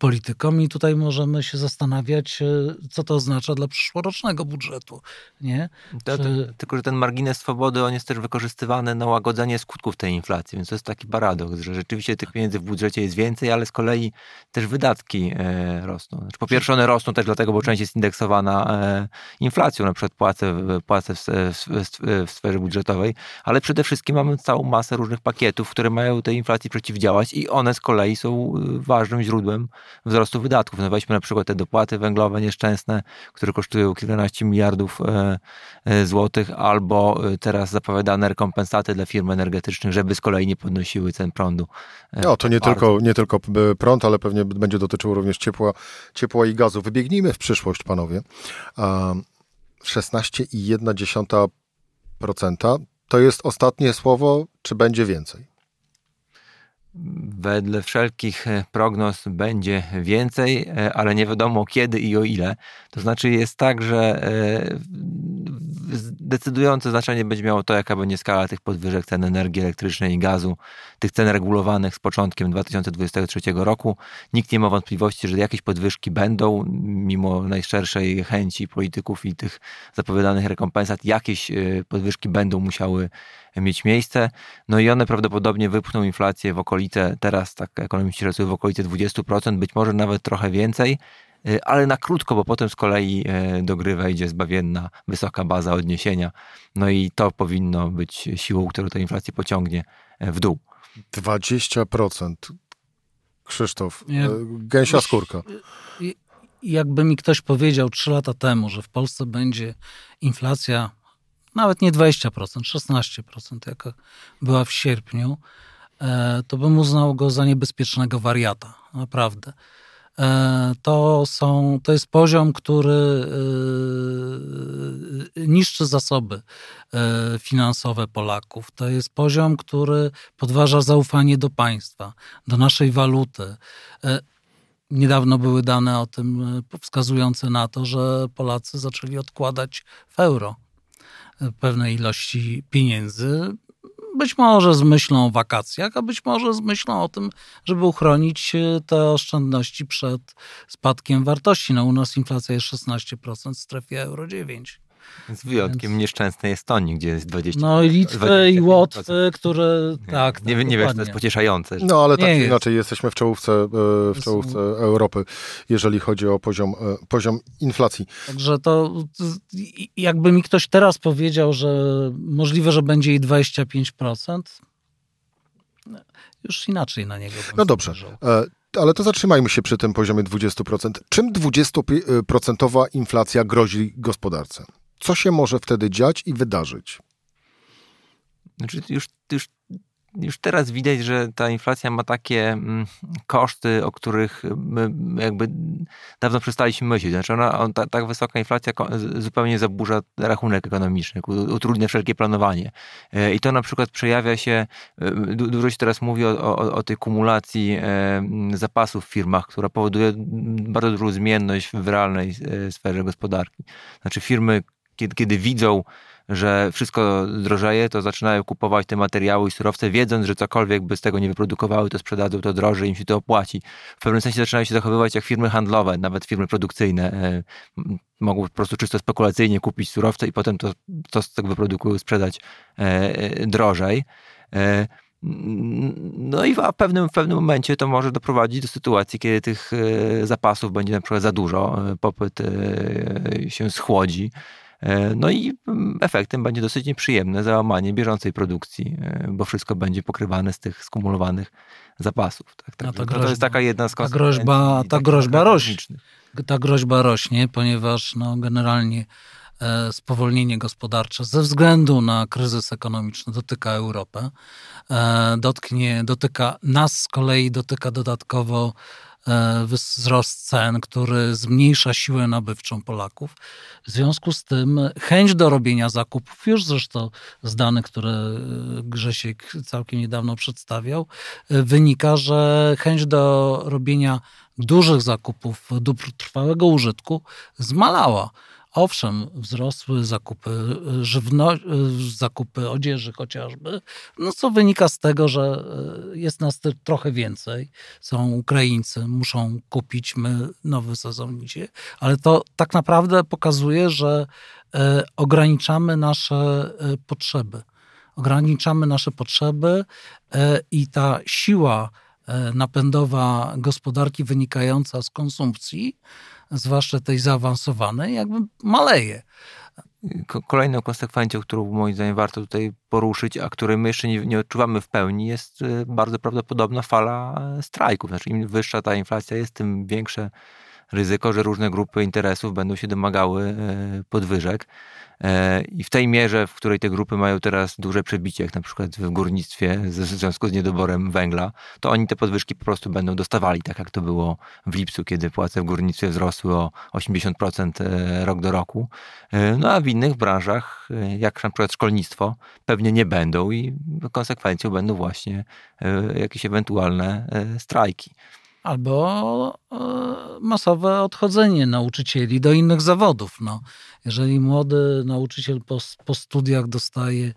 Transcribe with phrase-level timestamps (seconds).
[0.00, 2.46] politykom i tutaj możemy się zastanawiać, e,
[2.90, 5.00] co to oznacza dla przyszłorocznego budżetu.
[5.40, 5.68] Nie?
[6.04, 6.24] To, to,
[6.56, 10.68] tylko, że ten margines swobody, on jest też wykorzystywany na łagodzenie skutków tej inflacji, więc
[10.68, 14.12] to jest taki paradoks, że rzeczywiście tych pieniędzy w budżecie jest więcej, ale z kolei
[14.52, 16.18] też wydatki e, rosną.
[16.18, 19.08] Znaczy, po pierwsze one rosną też dlatego, bo część jest indeksowana e,
[19.40, 20.54] inflacją, na przykład płace,
[20.86, 23.14] płace w, w, w sferze budżetowej,
[23.44, 27.74] ale przede wszystkim mamy całą masę różnych pakietów, które mają tej inflacji przeciwdziałać i one
[27.74, 29.68] z kolei są e, ważnym źródłem
[30.06, 30.78] wzrostu wydatków.
[30.78, 33.02] No weźmy na przykład te dopłaty węglowe nieszczęsne,
[33.32, 35.38] które kosztują kilkanaście miliardów e,
[35.84, 41.12] e, złotych, albo e, teraz zapowiadane rekompensaty dla firm energetycznych, żeby z kolei nie podnosiły
[41.12, 41.66] cen prądu.
[42.12, 43.40] No, to nie tylko, nie tylko
[43.78, 45.72] prąd, ale pewnie będzie dotyczyło również ciepła,
[46.14, 46.82] ciepła i gazu.
[46.82, 48.22] Wybiegnijmy w przyszłość, panowie.
[49.84, 52.78] 16,1%
[53.08, 55.49] to jest ostatnie słowo, czy będzie więcej?
[56.94, 62.56] Wedle wszelkich e, prognoz będzie więcej, e, ale nie wiadomo kiedy i o ile.
[62.90, 64.78] To znaczy jest tak, że e,
[66.20, 70.56] decydujące znaczenie będzie miało to, jaka będzie skala tych podwyżek cen energii elektrycznej i gazu,
[70.98, 73.96] tych cen regulowanych z początkiem 2023 roku.
[74.32, 79.60] Nikt nie ma wątpliwości, że jakieś podwyżki będą, mimo najszerszej chęci polityków i tych
[79.94, 81.50] zapowiadanych rekompensat, jakieś
[81.88, 83.10] podwyżki będą musiały
[83.56, 84.30] mieć miejsce.
[84.68, 89.58] No i one prawdopodobnie wypchną inflację w okolice, teraz tak ekonomiści szacują w okolice 20%,
[89.58, 90.98] być może nawet trochę więcej,
[91.48, 93.24] y, ale na krótko, bo potem z kolei
[93.58, 96.30] y, do gry wejdzie zbawienna wysoka baza odniesienia.
[96.76, 99.84] No i to powinno być siłą, która tę inflację pociągnie
[100.22, 100.58] y, w dół.
[101.12, 102.34] 20%.
[103.44, 104.30] Krzysztof, Jak,
[104.66, 105.42] gęsia skórka.
[106.62, 109.74] Jakby mi ktoś powiedział trzy lata temu, że w Polsce będzie
[110.20, 110.90] inflacja
[111.54, 113.92] nawet nie 20%, 16%, jaka
[114.42, 115.38] była w sierpniu,
[116.00, 118.74] e, to bym uznał go za niebezpiecznego wariata.
[118.94, 119.52] Naprawdę.
[120.18, 123.24] E, to, są, to jest poziom, który
[125.36, 126.42] e, niszczy zasoby
[127.38, 128.70] finansowe Polaków.
[128.70, 132.12] To jest poziom, który podważa zaufanie do państwa,
[132.46, 133.56] do naszej waluty.
[134.90, 140.56] Niedawno były dane o tym wskazujące na to, że Polacy zaczęli odkładać w euro
[141.60, 143.56] pewnej ilości pieniędzy.
[144.18, 147.30] Być może z myślą o wakacjach, a być może z myślą o tym,
[147.64, 148.52] żeby uchronić
[148.86, 150.34] te oszczędności przed
[150.68, 151.74] spadkiem wartości.
[151.74, 154.80] No, u nas inflacja jest 16% w strefie euro 9.
[155.34, 156.00] Z wyjątkiem Więc...
[156.00, 157.56] nieszczęsnej Estonii, gdzie jest 20%.
[157.56, 160.44] No i Litwy i Łotwy, które tak.
[160.44, 161.76] Nie, tak, nie wiesz, to jest pocieszające.
[161.82, 162.46] No ale tak jest.
[162.46, 163.68] inaczej jesteśmy w czołówce, e,
[164.14, 165.24] w czołówce Europy,
[165.68, 168.06] jeżeli chodzi o poziom, e, poziom inflacji.
[168.26, 168.94] Także to
[169.96, 171.70] jakby mi ktoś teraz powiedział, że
[172.18, 174.60] możliwe, że będzie i 25%,
[176.44, 177.34] już inaczej na niego.
[177.56, 177.92] No dobrze.
[178.24, 178.44] E,
[178.78, 180.90] ale to zatrzymajmy się przy tym poziomie 20%.
[181.08, 184.64] Czym 20% inflacja grozi gospodarce?
[185.00, 186.98] Co się może wtedy dziać i wydarzyć?
[188.58, 189.48] Znaczy już, już
[190.16, 192.86] już teraz widać, że ta inflacja ma takie mm,
[193.26, 194.90] koszty, o których my
[195.22, 195.48] jakby
[196.20, 197.12] dawno przestaliśmy myśleć.
[197.12, 198.72] Znaczy ona, on, ta, tak wysoka inflacja
[199.18, 202.72] zupełnie zaburza rachunek ekonomiczny, utrudnia wszelkie planowanie.
[203.12, 204.66] E, I to na przykład przejawia się,
[204.98, 208.22] e, dużo się teraz mówi o, o, o tej kumulacji e,
[208.54, 212.34] zapasów w firmach, która powoduje bardzo dużą zmienność w realnej
[212.70, 213.64] sferze gospodarki.
[214.02, 214.62] Znaczy firmy,
[215.00, 215.82] kiedy, kiedy widzą,
[216.30, 221.00] że wszystko drożeje, to zaczynają kupować te materiały i surowce, wiedząc, że cokolwiek by z
[221.00, 223.62] tego nie wyprodukowały, to sprzedadzą to drożej, im się to opłaci.
[223.96, 227.12] W pewnym sensie zaczynają się zachowywać jak firmy handlowe, nawet firmy produkcyjne.
[227.12, 227.42] E,
[228.20, 230.72] mogą po prostu czysto spekulacyjnie kupić surowce i potem to,
[231.10, 232.40] to z tego wyprodukują, sprzedać
[232.78, 234.04] e, e, drożej.
[235.22, 239.70] No i w pewnym, w pewnym momencie to może doprowadzić do sytuacji, kiedy tych
[240.22, 242.38] zapasów będzie na przykład za dużo, popyt
[243.48, 244.30] się schłodzi
[245.16, 250.52] no i mm, efektem będzie dosyć nieprzyjemne załamanie bieżącej produkcji, e, bo wszystko będzie pokrywane
[250.52, 251.52] z tych skumulowanych
[251.98, 252.56] zapasów.
[252.56, 252.86] Tak, tak.
[252.86, 255.76] No to, groźba, to jest taka jedna z Ta groźba, ta groźba rośnie.
[256.46, 259.06] Ta groźba rośnie, ponieważ no, generalnie
[259.60, 264.30] e, spowolnienie gospodarcze ze względu na kryzys ekonomiczny dotyka Europę.
[265.38, 269.09] Dotknie, dotyka nas z kolei, dotyka dodatkowo E,
[269.66, 273.34] wzrost cen, który zmniejsza siłę nabywczą Polaków.
[273.86, 277.10] W związku z tym chęć do robienia zakupów, już zresztą
[277.42, 278.36] z danych, które e,
[278.82, 281.06] Grzesiek całkiem niedawno przedstawiał,
[281.50, 284.20] e, wynika, że chęć do robienia
[284.58, 287.22] dużych zakupów dóbr trwałego użytku
[287.58, 288.30] zmalała.
[288.72, 291.52] Owszem, wzrosły zakupy żywno,
[292.16, 293.80] zakupy odzieży chociażby,
[294.18, 295.64] no co wynika z tego, że
[296.12, 297.70] e, jest nas trochę więcej.
[298.00, 301.68] Są Ukraińcy, muszą kupić, my nowy sezon idzie,
[302.00, 304.26] ale to tak naprawdę pokazuje, że
[305.16, 306.70] ograniczamy nasze
[307.06, 307.62] potrzeby.
[308.16, 309.84] Ograniczamy nasze potrzeby
[310.70, 311.90] i ta siła
[312.54, 315.96] napędowa gospodarki wynikająca z konsumpcji
[316.50, 319.22] zwłaszcza tej zaawansowanej, jakby maleje.
[320.48, 324.80] Kolejną konsekwencją, którą moim zdaniem warto tutaj poruszyć, a której my jeszcze nie, nie odczuwamy
[324.80, 328.10] w pełni, jest y, bardzo prawdopodobna fala strajków.
[328.10, 330.30] Znaczy, im wyższa ta inflacja jest, tym większe
[330.92, 333.56] ryzyko, że różne grupy interesów będą się domagały
[334.00, 334.66] y, podwyżek.
[335.24, 338.60] E, I w tej mierze, w której te grupy mają teraz duże przebicie, jak na
[338.60, 343.16] przykład w górnictwie w związku z niedoborem węgla, to oni te podwyżki po prostu będą
[343.16, 348.24] dostawali, tak jak to było w lipcu, kiedy płace w górnictwie wzrosły o 80% e,
[348.24, 348.88] rok do roku.
[349.32, 353.72] E, no a w innych branżach, jak na przykład szkolnictwo, pewnie nie będą i
[354.12, 355.44] konsekwencją będą właśnie
[356.14, 357.26] jakieś ewentualne
[357.58, 358.10] strajki
[358.62, 359.76] albo e,
[360.40, 363.36] masowe odchodzenie nauczycieli do innych zawodów.
[363.40, 363.60] No,
[364.04, 367.32] jeżeli młody nauczyciel po, po studiach dostaje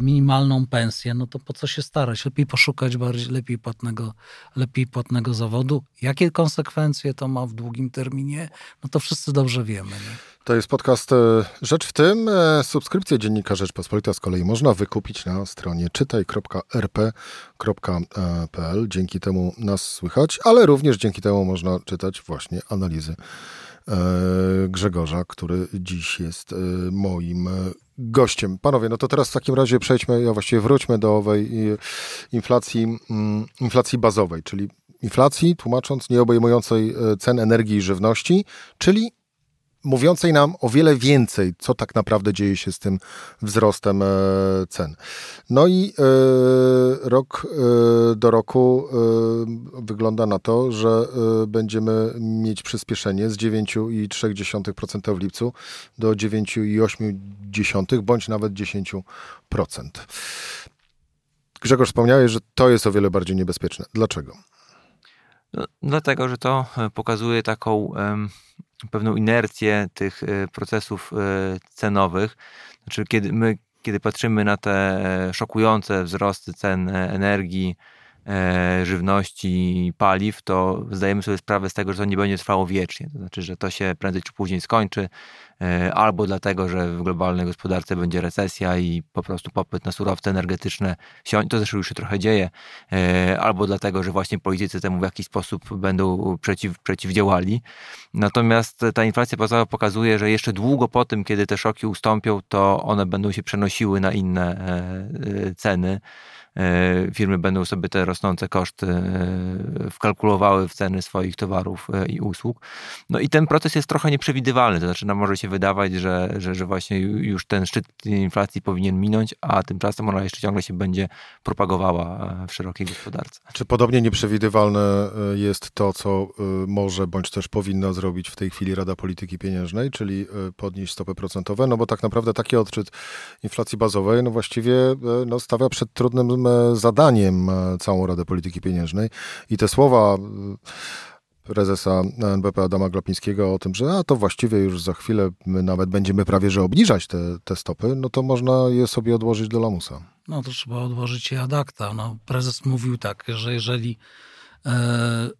[0.00, 2.24] minimalną pensję, no to po co się starać?
[2.24, 4.14] Lepiej poszukać bardziej, lepiej płatnego,
[4.56, 5.82] lepiej płatnego zawodu.
[6.02, 8.48] Jakie konsekwencje to ma w długim terminie?
[8.84, 9.90] No to wszyscy dobrze wiemy.
[9.90, 10.32] Nie?
[10.44, 12.28] To jest podcast e, Rzecz w tym.
[12.28, 16.48] E, subskrypcję Dziennika Rzeczpospolita z kolei można wykupić na stronie czytaj.rp.pl.
[18.88, 23.14] Dzięki temu nas słychać, ale również dzięki temu można czytać właśnie analizy
[23.88, 23.94] e,
[24.68, 26.54] Grzegorza, który dziś jest
[26.92, 27.48] moim
[28.10, 28.58] gościem.
[28.58, 31.50] Panowie, no to teraz w takim razie przejdźmy, ja właściwie wróćmy do owej
[32.32, 34.68] inflacji, mm, inflacji bazowej, czyli
[35.02, 38.44] inflacji, tłumacząc, nieobejmującej cen energii i żywności,
[38.78, 39.12] czyli
[39.84, 42.98] mówiącej nam o wiele więcej, co tak naprawdę dzieje się z tym
[43.42, 44.06] wzrostem e,
[44.68, 44.96] cen.
[45.50, 46.02] No i e,
[47.08, 48.88] rok e, do roku
[49.72, 51.06] wygląda na to, że
[51.46, 55.52] będziemy mieć przyspieszenie z 9,3% w lipcu
[55.98, 59.02] do 9,8% bądź nawet 10%.
[61.60, 63.84] Grzegorz wspomniałeś, że to jest o wiele bardziej niebezpieczne.
[63.94, 64.36] Dlaczego?
[65.52, 67.92] No, dlatego, że to pokazuje taką
[68.90, 71.16] pewną inercję tych e, procesów e,
[71.68, 72.36] cenowych.
[72.84, 77.76] Znaczy, kiedy my, kiedy patrzymy na te szokujące wzrosty cen energii,
[78.26, 83.10] E, żywności paliw, to zdajemy sobie sprawę z tego, że to nie będzie trwało wiecznie.
[83.12, 85.08] To znaczy, że to się prędzej czy później skończy, e,
[85.94, 90.96] albo dlatego, że w globalnej gospodarce będzie recesja i po prostu popyt na surowce energetyczne
[91.48, 92.50] to zresztą już się trochę dzieje,
[92.92, 97.62] e, albo dlatego, że właśnie politycy temu w jakiś sposób będą przeciw, przeciwdziałali.
[98.14, 102.82] Natomiast ta inflacja bazowa pokazuje, że jeszcze długo po tym, kiedy te szoki ustąpią, to
[102.82, 104.68] one będą się przenosiły na inne
[105.56, 106.00] ceny.
[106.56, 108.86] E, firmy będą sobie te rosnące koszty
[109.90, 112.60] wkalkulowały w ceny swoich towarów i usług.
[113.10, 116.54] No i ten proces jest trochę nieprzewidywalny, to znaczy nam może się wydawać, że, że,
[116.54, 121.08] że właśnie już ten szczyt inflacji powinien minąć, a tymczasem ona jeszcze ciągle się będzie
[121.42, 123.40] propagowała w szerokiej gospodarce.
[123.52, 126.28] Czy podobnie nieprzewidywalne jest to, co
[126.66, 131.66] może bądź też powinna zrobić w tej chwili Rada Polityki Pieniężnej, czyli podnieść stopy procentowe,
[131.66, 132.90] no bo tak naprawdę taki odczyt
[133.42, 134.74] inflacji bazowej no właściwie
[135.26, 139.10] no, stawia przed trudnym zadaniem całą Radę Polityki Pieniężnej
[139.50, 140.16] i te słowa
[141.44, 145.90] prezesa NBP Adama Glapińskiego o tym, że a to właściwie już za chwilę my nawet
[145.90, 150.02] będziemy prawie że obniżać te, te stopy, no to można je sobie odłożyć do lamusa.
[150.28, 151.94] No to trzeba odłożyć je ad acta.
[151.94, 153.98] No, prezes mówił tak, że jeżeli
[154.66, 155.30] e,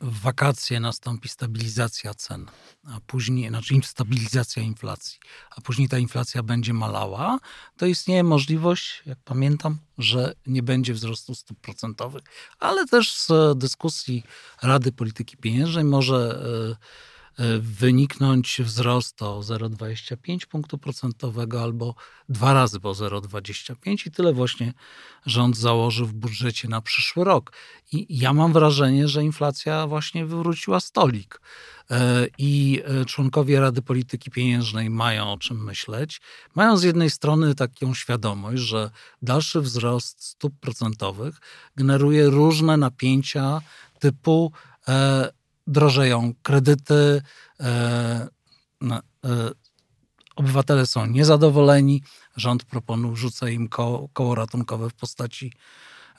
[0.00, 2.46] w wakacje nastąpi stabilizacja cen,
[2.84, 5.18] a później, znaczy stabilizacja inflacji,
[5.56, 7.38] a później ta inflacja będzie malała,
[7.76, 12.22] to istnieje możliwość, jak pamiętam, że nie będzie wzrostu stóp procentowych.
[12.58, 14.22] Ale też z dyskusji
[14.62, 17.15] Rady Polityki Pieniężnej może E,
[17.60, 21.94] wyniknąć wzrost o 0,25 punktu procentowego albo
[22.28, 24.72] dwa razy po 0,25 i tyle właśnie
[25.26, 27.52] rząd założył w budżecie na przyszły rok.
[27.92, 31.40] I ja mam wrażenie, że inflacja właśnie wywróciła stolik.
[31.90, 36.20] E, I e, członkowie Rady Polityki Pieniężnej mają o czym myśleć.
[36.54, 38.90] Mają z jednej strony taką świadomość, że
[39.22, 41.40] dalszy wzrost stóp procentowych
[41.76, 43.60] generuje różne napięcia
[43.98, 44.52] typu
[45.66, 47.22] drożeją kredyty,
[47.60, 48.28] e,
[49.24, 49.50] e,
[50.36, 52.02] obywatele są niezadowoleni,
[52.36, 55.52] rząd proponuje, rzuca im koło, koło ratunkowe w postaci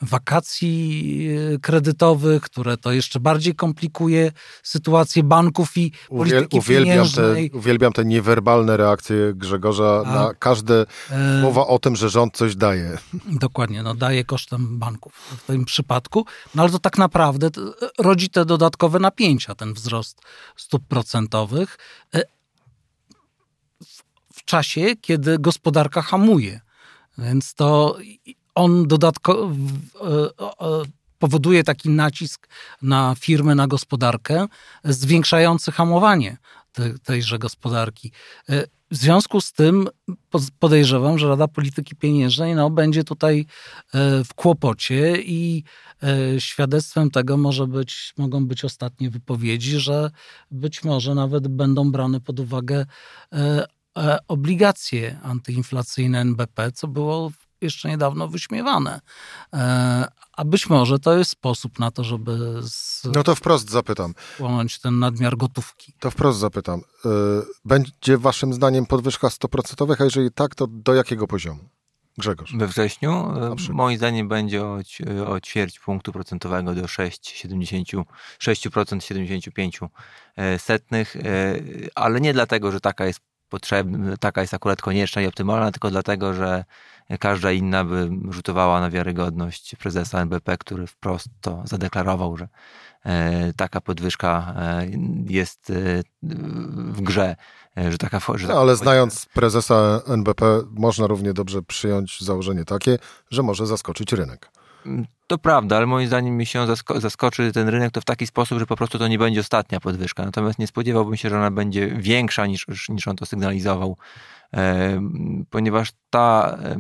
[0.02, 4.32] wakacji e, kredytowych, które to jeszcze bardziej komplikuje
[4.64, 7.50] sytuację banków i polityki uwielbiam pieniężnej.
[7.50, 12.38] Te, uwielbiam te niewerbalne reakcje Grzegorza A, na każde e, mowa o tym, że rząd
[12.38, 12.98] coś daje.
[13.26, 16.26] Dokładnie, no daje kosztem banków w tym przypadku,
[16.56, 17.50] no ale to tak naprawdę
[17.98, 20.22] rodzi te dodatkowe napięcia, ten wzrost
[20.56, 21.78] stóp procentowych
[22.16, 22.22] e,
[24.34, 26.62] w czasie, kiedy gospodarka hamuje.
[27.18, 27.98] Więc to
[28.58, 30.08] on dodatkowo e,
[30.66, 30.84] e,
[31.20, 32.48] powoduje taki nacisk
[32.82, 34.48] na firmy, na gospodarkę,
[34.84, 36.38] zwiększający hamowanie
[37.04, 38.12] tejże gospodarki.
[38.50, 39.88] E, w związku z tym
[40.60, 43.46] podejrzewam, że Rada Polityki Pieniężnej no, będzie tutaj
[44.26, 45.64] w kłopocie i
[46.40, 50.12] świadectwem tego może być, mogą być ostatnie wypowiedzi, że
[50.52, 52.86] być może nawet będą brane pod uwagę
[54.28, 59.02] obligacje antyinflacyjne NBP, co było jeszcze niedawno wyśmiewane.
[59.54, 62.62] E, a być może to jest sposób na to, żeby.
[62.62, 63.04] Z...
[63.16, 64.14] No to wprost zapytam.
[64.40, 65.94] Łamać ten nadmiar gotówki.
[66.00, 66.82] To wprost zapytam.
[67.06, 67.10] E,
[67.66, 71.70] będzie Waszym zdaniem podwyżka 100%, a jeżeli tak, to do jakiego poziomu?
[72.18, 72.54] Grzegorz.
[72.58, 74.80] We wrześniu e, moim zdaniem będzie o,
[75.28, 78.04] o ćwierć punktu procentowego do 6,70,
[78.40, 79.80] 6% 75
[80.58, 81.16] setnych,
[81.96, 86.34] ale nie dlatego, że taka jest potrzebna, taka jest akurat konieczna i optymalna, tylko dlatego,
[86.34, 86.64] że
[87.20, 92.48] każda inna by rzutowała na wiarygodność prezesa NBP, który wprost to zadeklarował, że
[93.06, 94.88] e, taka podwyżka e,
[95.26, 95.74] jest e,
[96.92, 97.36] w grze.
[97.90, 102.98] Że taka, że taka ale znając prezesa NBP, można równie dobrze przyjąć założenie takie,
[103.30, 104.50] że może zaskoczyć rynek.
[105.28, 108.60] To prawda, ale moim zdaniem, jeśli on zasko zaskoczy ten rynek, to w taki sposób,
[108.60, 110.26] że po prostu to nie będzie ostatnia podwyżka.
[110.26, 113.98] Natomiast nie spodziewałbym się, że ona będzie większa niż, niż on to sygnalizował,
[114.54, 115.02] e,
[115.50, 116.58] ponieważ ta.
[116.64, 116.78] E,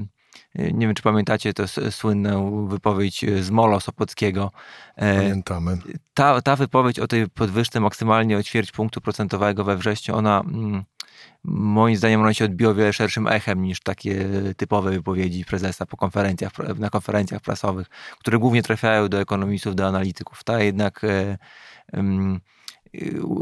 [0.55, 4.51] nie wiem, czy pamiętacie tę słynną wypowiedź z Molo Sopockiego.
[4.95, 5.77] E, Pamiętamy.
[6.13, 10.83] Ta, ta wypowiedź o tej podwyżce maksymalnie o ćwierć punktu procentowego we wrześniu, ona mm,
[11.43, 14.25] moim zdaniem ona się odbiła wiele szerszym echem niż takie
[14.57, 17.87] typowe wypowiedzi prezesa po konferencjach, na konferencjach prasowych,
[18.19, 20.43] które głównie trafiają do ekonomistów, do analityków.
[20.43, 21.37] Ta jednak e,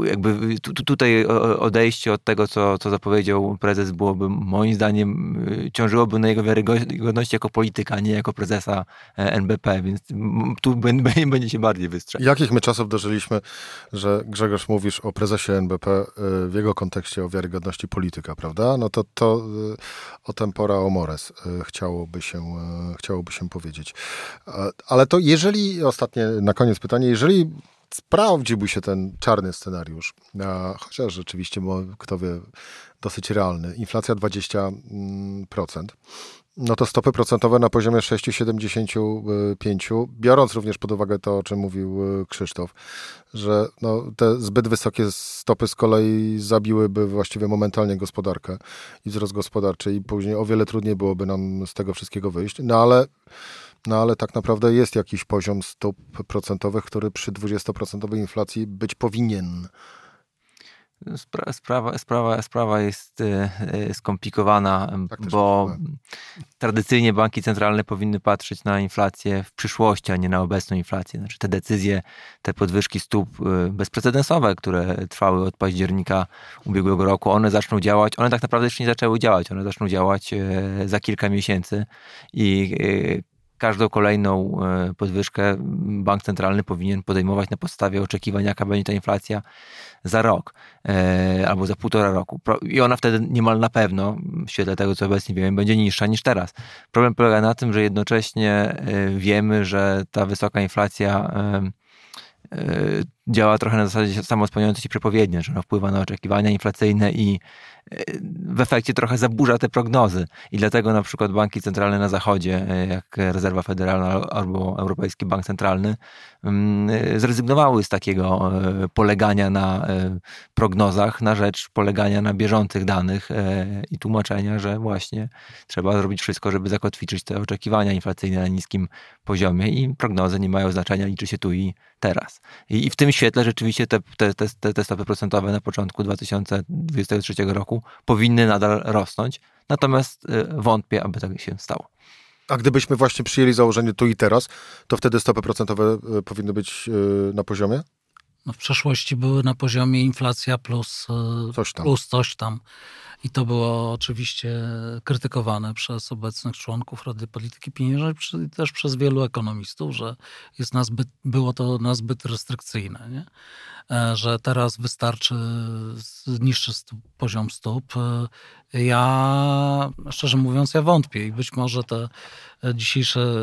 [0.04, 0.56] jakby
[0.86, 1.26] tutaj
[1.58, 7.36] odejście od tego, co, co zapowiedział prezes, byłoby moim zdaniem y, ciążyłoby na jego wiarygodności
[7.36, 8.84] jako polityka, a nie jako prezesa
[9.18, 10.00] e, NBP, więc
[10.62, 10.76] tu
[11.26, 12.28] będzie się bardziej wystrzegał.
[12.28, 13.40] Jakich my czasów dożyliśmy,
[13.92, 16.04] że Grzegorz mówisz o prezesie NBP y,
[16.48, 18.76] w jego kontekście o wiarygodności polityka, prawda?
[18.76, 19.42] No to, to
[19.74, 19.76] y,
[20.24, 21.32] o tempora o mores
[21.64, 22.42] chciałoby się,
[22.98, 23.94] chciałoby się powiedzieć.
[24.88, 27.50] Ale to jeżeli, ostatnie na koniec pytanie, jeżeli
[27.94, 30.14] sprawdziłby się ten czarny scenariusz,
[30.80, 32.40] chociaż rzeczywiście, bo kto wie,
[33.00, 35.86] dosyć realny, inflacja 20%,
[36.56, 42.02] no to stopy procentowe na poziomie 6,75, biorąc również pod uwagę to, o czym mówił
[42.02, 42.74] e, Krzysztof,
[43.34, 48.58] że no, te zbyt wysokie stopy z kolei zabiłyby właściwie momentalnie gospodarkę
[49.06, 52.56] i wzrost gospodarczy i później o wiele trudniej byłoby nam z tego wszystkiego wyjść.
[52.62, 53.06] No ale
[53.86, 55.96] no ale tak naprawdę jest jakiś poziom stóp
[56.26, 59.68] procentowych, który przy 20% inflacji być powinien.
[61.16, 65.70] Spra sprawa, sprawa, sprawa jest e, e, skomplikowana, tak bo
[66.58, 71.20] tradycyjnie banki centralne powinny patrzeć na inflację w przyszłości, a nie na obecną inflację.
[71.20, 72.02] Znaczy te decyzje,
[72.42, 76.26] te podwyżki stóp e, bezprecedensowe, które trwały od października
[76.64, 78.18] ubiegłego roku, one zaczną działać.
[78.18, 79.52] One tak naprawdę jeszcze nie zaczęły działać.
[79.52, 80.34] One zaczną działać
[80.86, 81.86] za kilka miesięcy
[82.32, 82.76] i
[83.58, 85.56] każdą kolejną e, podwyżkę
[86.04, 89.42] bank centralny powinien podejmować na podstawie oczekiwań, jaka będzie ta inflacja
[90.04, 90.54] za rok
[90.88, 92.40] e, albo za półtora roku.
[92.62, 94.16] I ona wtedy niemal na pewno,
[94.46, 96.54] w świetle tego, co obecnie wiemy, będzie niższa niż teraz.
[96.92, 101.30] Problem polega na tym, że jednocześnie e, wiemy, że ta wysoka inflacja
[103.28, 107.40] działa trochę na zasadzie samospełniającej się przepowiednie, że ona wpływa na oczekiwania inflacyjne i
[108.48, 110.26] w efekcie trochę zaburza te prognozy.
[110.52, 115.44] I dlatego na przykład banki centralne na zachodzie, e, jak Rezerwa Federalna albo Europejski Bank
[115.44, 115.96] Centralny,
[116.44, 118.52] mm, e, zrezygnowały z takiego
[118.84, 119.86] e, polegania na
[120.54, 123.28] prognozach, na rzecz polegania na bieżących danych
[123.90, 125.28] i tłumaczenia, że właśnie
[125.66, 128.88] trzeba zrobić wszystko, żeby zakotwiczyć te oczekiwania inflacyjne na niskim
[129.24, 132.40] poziomie i prognozy nie mają znaczenia, liczy się tu i teraz.
[132.68, 137.82] I w tym świetle rzeczywiście te, te, te, te stopy procentowe na początku 2023 roku
[138.04, 139.40] powinny nadal rosnąć.
[139.68, 141.88] Natomiast y, wątpię, aby tak się stało.
[142.48, 144.48] A gdybyśmy właśnie przyjęli założenie tu i teraz,
[144.86, 147.82] to wtedy stopy procentowe y, powinny być y, na poziomie?
[148.46, 151.06] No w przeszłości były na poziomie inflacja plus
[151.54, 151.84] coś tam.
[151.84, 152.60] Plus coś tam.
[153.26, 154.62] I to było oczywiście
[155.04, 158.14] krytykowane przez obecnych członków Rady Polityki Pieniężnej
[158.56, 160.16] też przez wielu ekonomistów, że
[160.58, 163.08] jest nazbyt, było to nazbyt restrykcyjne.
[163.10, 163.24] Nie?
[163.96, 165.34] E, że teraz wystarczy
[166.40, 167.94] niższy stóp, poziom stóp.
[167.96, 172.08] E, ja, szczerze mówiąc, ja wątpię i być może te
[172.74, 173.36] dzisiejsze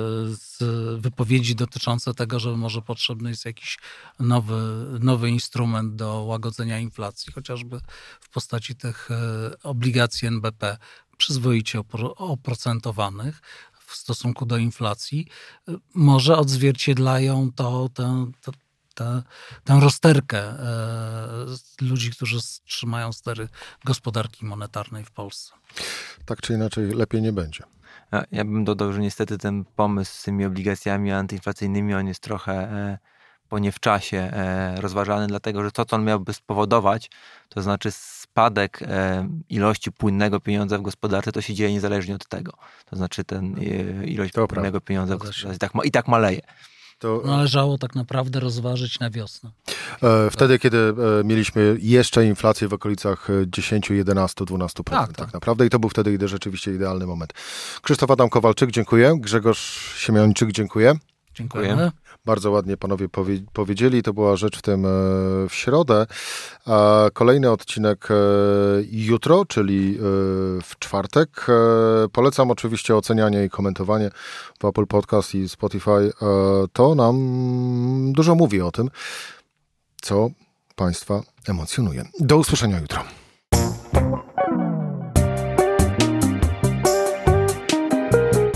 [0.98, 3.78] wypowiedzi dotyczące tego, że może potrzebny jest jakiś
[4.20, 7.80] nowy, nowy instrument do łagodzenia inflacji, chociażby
[8.22, 9.18] w postaci tych e,
[9.64, 10.78] obligacji NBP
[11.18, 11.82] przyzwoicie
[12.18, 13.42] oprocentowanych
[13.88, 15.28] w stosunku do inflacji,
[15.94, 18.32] może odzwierciedlają to, tę,
[18.94, 19.24] tę,
[19.64, 21.28] tę rozterkę e,
[21.82, 23.48] ludzi, którzy trzymają stery
[23.86, 25.54] gospodarki monetarnej w Polsce.
[26.26, 27.64] Tak czy inaczej, lepiej nie będzie.
[28.32, 32.98] Ja bym dodał, że niestety ten pomysł z tymi obligacjami antyinflacyjnymi, on jest trochę e,
[33.50, 37.10] po nie w czasie e, rozważany, dlatego że to, co on miałby spowodować,
[37.50, 38.80] to znaczy spadek
[39.50, 42.54] ilości płynnego pieniądza w gospodarce, to się dzieje niezależnie od tego.
[42.86, 43.56] To znaczy ten
[44.06, 44.88] ilość to płynnego prawda.
[44.88, 46.42] pieniądza w gospodarce i tak, i tak maleje.
[47.04, 47.22] To...
[47.26, 49.52] Należało tak naprawdę rozważyć na wiosnę.
[50.04, 54.84] E, wtedy, kiedy e, mieliśmy jeszcze inflację w okolicach 10, 11, 12%.
[54.84, 55.16] Tak, tak.
[55.16, 57.34] tak naprawdę i to był wtedy rzeczywiście idealny moment.
[57.82, 59.16] Krzysztof Adam Kowalczyk, dziękuję.
[59.20, 60.96] Grzegorz Siemiańczyk, dziękuję.
[61.34, 61.92] Dziękujemy.
[62.26, 64.04] Bardzo ładnie panowie powie powiedzieli.
[64.04, 64.90] To była rzecz w tym e,
[65.50, 66.06] w środę.
[66.66, 68.16] A kolejny odcinek e,
[68.92, 70.00] jutro, czyli e,
[70.64, 71.48] w czwartek.
[72.12, 74.10] Polecam oczywiście ocenianie i komentowanie
[74.60, 76.12] w Apple Podcast i Spotify.
[76.74, 78.90] To nam dużo mówi o tym,
[80.02, 80.30] co
[80.76, 82.06] Państwa emocjonuje.
[82.20, 83.23] Do usłyszenia jutro.